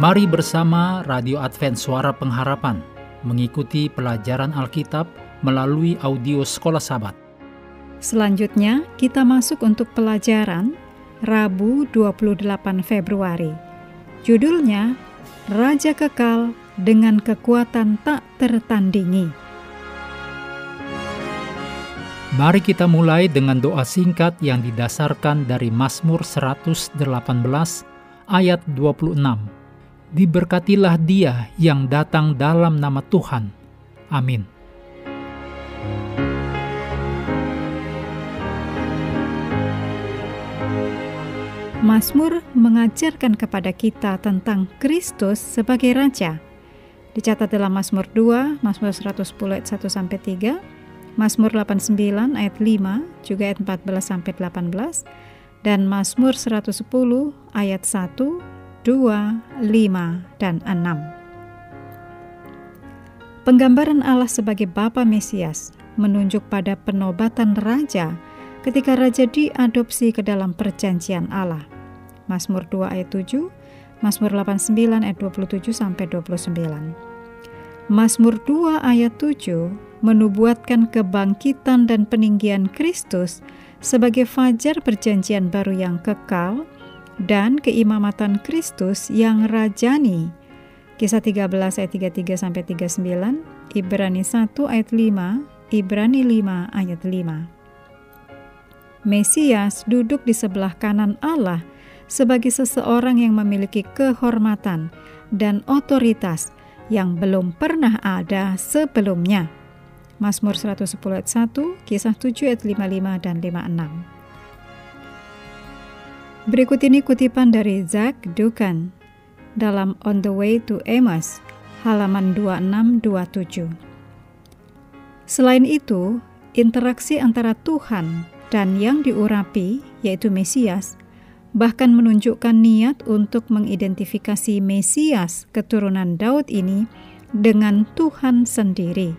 [0.00, 2.80] Mari bersama Radio Advent Suara Pengharapan
[3.20, 5.04] mengikuti pelajaran Alkitab
[5.44, 7.12] melalui audio Sekolah Sabat.
[8.00, 10.72] Selanjutnya, kita masuk untuk pelajaran
[11.20, 13.52] Rabu 28 Februari.
[14.24, 14.96] Judulnya,
[15.52, 19.28] Raja Kekal dengan Kekuatan Tak Tertandingi.
[22.40, 26.96] Mari kita mulai dengan doa singkat yang didasarkan dari Mazmur 118
[28.32, 29.59] ayat 26.
[30.10, 33.54] Diberkatilah dia yang datang dalam nama Tuhan.
[34.10, 34.42] Amin.
[41.80, 46.42] Mazmur mengajarkan kepada kita tentang Kristus sebagai Raja.
[47.14, 49.22] Dicatat dalam Mazmur 2, Mazmur 110
[49.54, 50.58] ayat 1 sampai 3,
[51.14, 55.06] Mazmur 89 ayat 5, juga ayat 14 sampai 18,
[55.62, 56.74] dan Mazmur 110
[57.54, 58.49] ayat 1,
[58.88, 63.44] 2, 5, dan 6.
[63.44, 68.16] Penggambaran Allah sebagai Bapa Mesias menunjuk pada penobatan Raja
[68.64, 71.68] ketika raja diadopsi ke dalam perjanjian Allah.
[72.28, 73.52] Mazmur 2 ayat 7,
[74.00, 76.96] Mazmur 89 ayat 27 sampai 29.
[77.92, 83.44] Mazmur 2 ayat 7 menubuatkan kebangkitan dan peninggian Kristus
[83.84, 86.64] sebagai fajar perjanjian baru yang kekal
[87.24, 90.32] dan keimamatan Kristus yang rajani.
[90.96, 93.40] Kisah 13 ayat 33 sampai 39,
[93.72, 99.08] Ibrani 1 ayat 5, Ibrani 5 ayat 5.
[99.08, 101.64] Mesias duduk di sebelah kanan Allah
[102.04, 104.92] sebagai seseorang yang memiliki kehormatan
[105.32, 106.52] dan otoritas
[106.92, 109.48] yang belum pernah ada sebelumnya.
[110.20, 114.19] Mazmur 110 ayat 1, kisah 7 ayat 55 dan 56.
[116.48, 118.88] Berikut ini kutipan dari Zach Dukan
[119.60, 121.36] dalam On the Way to Emmaus,
[121.84, 123.68] halaman 2627.
[125.28, 126.16] Selain itu,
[126.56, 130.96] interaksi antara Tuhan dan yang diurapi, yaitu Mesias,
[131.52, 136.88] bahkan menunjukkan niat untuk mengidentifikasi Mesias keturunan Daud ini
[137.36, 139.12] dengan Tuhan sendiri.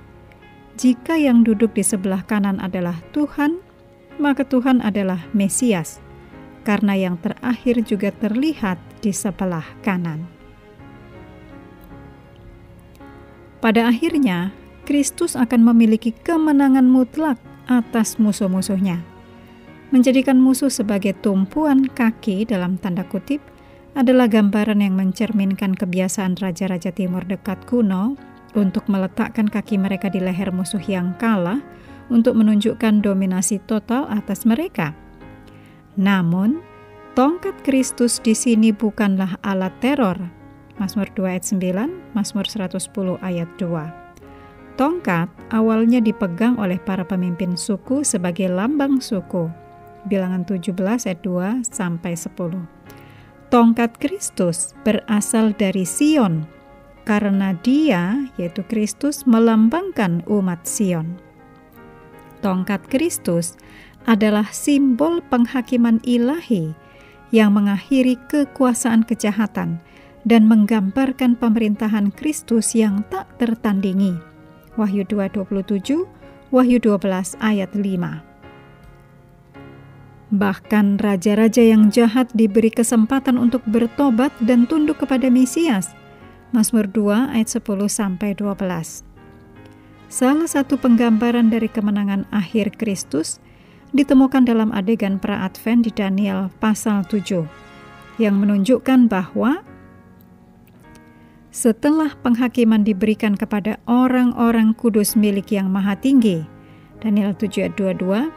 [0.74, 3.62] Jika yang duduk di sebelah kanan adalah Tuhan,
[4.18, 6.02] maka Tuhan adalah Mesias,
[6.62, 10.26] karena yang terakhir juga terlihat di sebelah kanan.
[13.62, 14.54] Pada akhirnya,
[14.86, 17.38] Kristus akan memiliki kemenangan mutlak
[17.70, 19.12] atas musuh-musuhnya
[19.92, 23.44] menjadikan musuh sebagai tumpuan kaki dalam tanda kutip
[23.92, 28.16] adalah gambaran yang mencerminkan kebiasaan raja-raja timur dekat kuno
[28.56, 31.60] untuk meletakkan kaki mereka di leher musuh yang kalah
[32.08, 34.96] untuk menunjukkan dominasi total atas mereka.
[36.00, 36.64] Namun,
[37.18, 40.20] tongkat Kristus di sini bukanlah alat teror.
[40.80, 44.02] Mazmur 2 ayat 9, Mazmur 110 ayat 2.
[44.80, 49.52] Tongkat awalnya dipegang oleh para pemimpin suku sebagai lambang suku
[50.10, 50.74] bilangan 17
[51.06, 52.66] ayat 2 sampai 10.
[53.52, 56.48] Tongkat Kristus berasal dari Sion
[57.04, 61.20] karena dia yaitu Kristus melambangkan umat Sion.
[62.42, 63.60] Tongkat Kristus
[64.10, 66.74] adalah simbol penghakiman ilahi
[67.32, 69.80] yang mengakhiri kekuasaan kejahatan
[70.28, 74.18] dan menggambarkan pemerintahan Kristus yang tak tertandingi.
[74.78, 76.06] Wahyu 2:27,
[76.54, 78.24] Wahyu 12 ayat 5.
[80.32, 85.92] Bahkan raja-raja yang jahat diberi kesempatan untuk bertobat dan tunduk kepada Mesias.
[86.56, 89.04] Mazmur 2 ayat 10 sampai 12.
[90.12, 93.40] Salah satu penggambaran dari kemenangan akhir Kristus
[93.92, 97.44] ditemukan dalam adegan pra-advent di Daniel pasal 7
[98.20, 99.64] yang menunjukkan bahwa
[101.52, 106.48] setelah penghakiman diberikan kepada orang-orang kudus milik yang maha tinggi,
[107.04, 108.32] Daniel 7 ayat 22,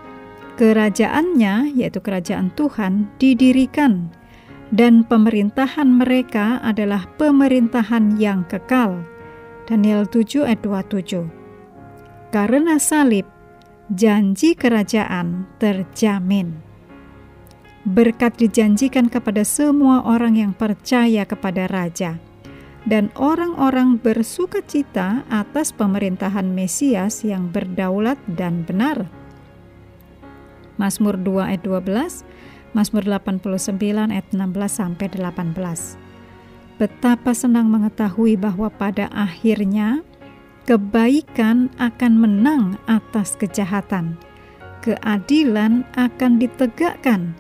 [0.55, 4.11] Kerajaannya, yaitu kerajaan Tuhan, didirikan
[4.75, 9.03] dan pemerintahan mereka adalah pemerintahan yang kekal.
[9.67, 11.27] Daniel 7 ayat 27.
[12.31, 13.27] Karena salib,
[13.93, 16.57] janji kerajaan terjamin.
[17.85, 22.17] Berkat dijanjikan kepada semua orang yang percaya kepada raja
[22.89, 29.09] dan orang-orang bersuka cita atas pemerintahan Mesias yang berdaulat dan benar.
[30.81, 32.25] Mazmur 2 ayat 12,
[32.73, 33.77] Mazmur 89
[34.09, 34.41] ayat 16
[34.73, 36.01] sampai 18.
[36.81, 40.03] Betapa senang mengetahui bahwa pada akhirnya
[40.65, 44.17] kebaikan akan menang atas kejahatan.
[44.85, 47.33] Keadilan akan ditegakkan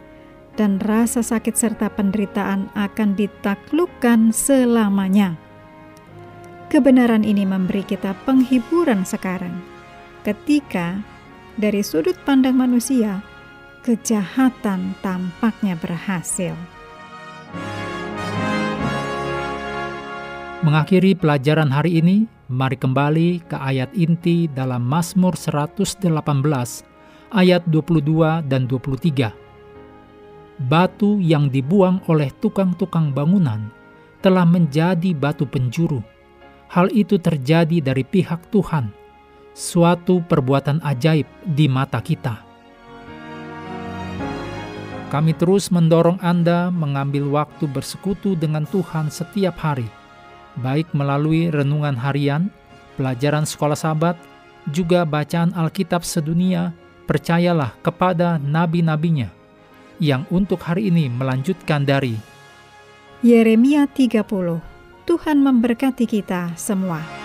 [0.56, 5.36] dan rasa sakit serta penderitaan akan ditaklukkan selamanya.
[6.72, 9.60] Kebenaran ini memberi kita penghiburan sekarang,
[10.24, 10.98] ketika
[11.60, 13.20] dari sudut pandang manusia,
[13.84, 16.56] kejahatan tampaknya berhasil.
[20.64, 26.08] Mengakhiri pelajaran hari ini, mari kembali ke ayat inti dalam Mazmur 118
[27.36, 29.44] ayat 22 dan 23
[30.64, 33.68] batu yang dibuang oleh tukang-tukang bangunan
[34.24, 36.00] telah menjadi batu penjuru.
[36.72, 38.88] Hal itu terjadi dari pihak Tuhan,
[39.52, 42.40] suatu perbuatan ajaib di mata kita.
[45.12, 49.86] Kami terus mendorong Anda mengambil waktu bersekutu dengan Tuhan setiap hari,
[50.60, 52.52] baik melalui renungan harian,
[52.94, 54.16] pelajaran sekolah sahabat,
[54.70, 56.72] juga bacaan Alkitab sedunia,
[57.04, 59.28] percayalah kepada nabi-nabinya
[60.02, 62.18] yang untuk hari ini melanjutkan dari
[63.24, 64.20] Yeremia 30.
[65.04, 67.23] Tuhan memberkati kita semua.